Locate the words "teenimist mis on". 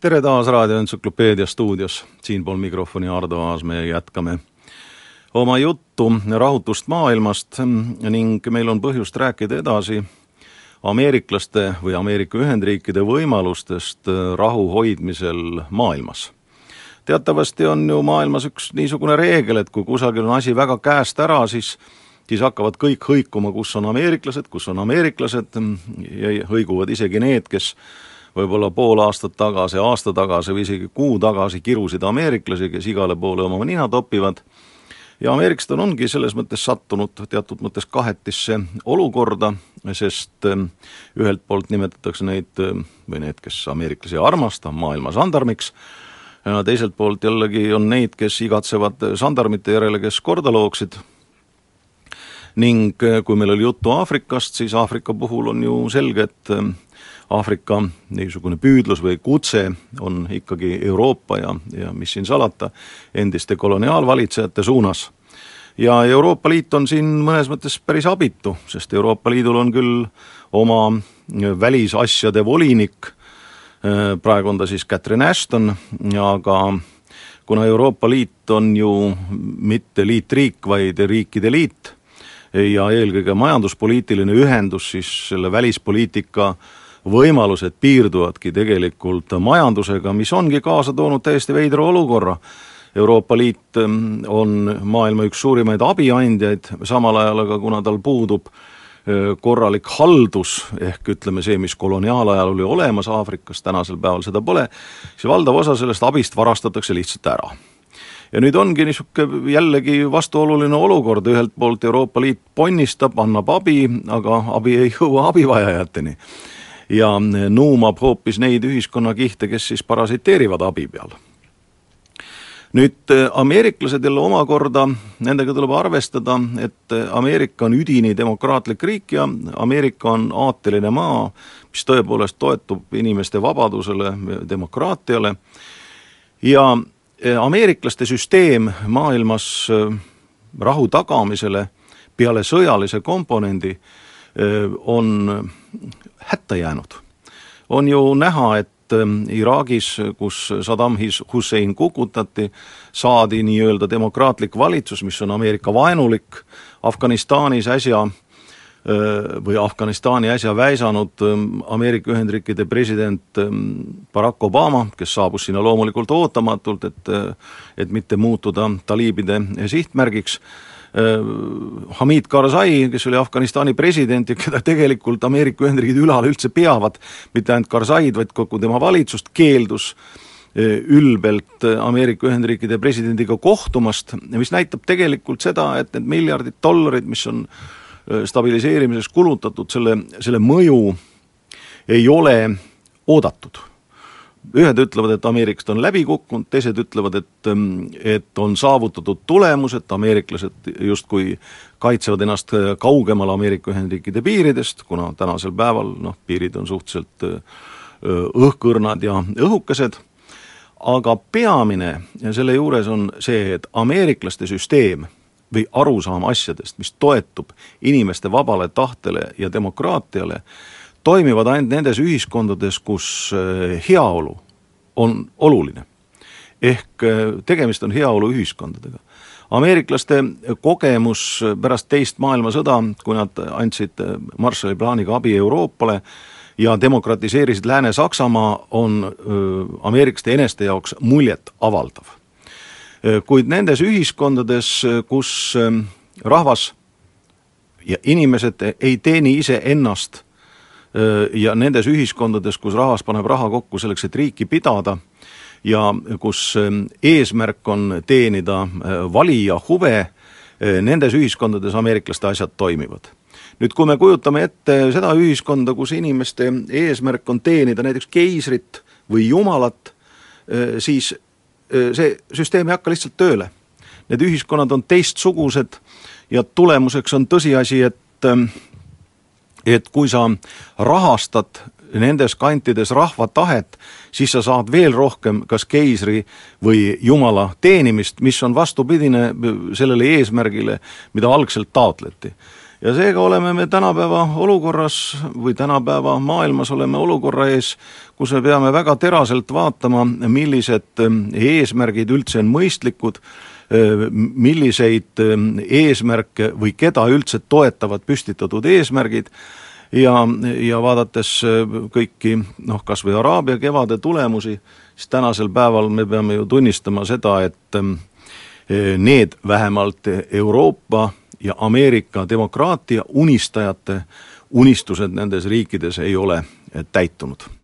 287.60-288.54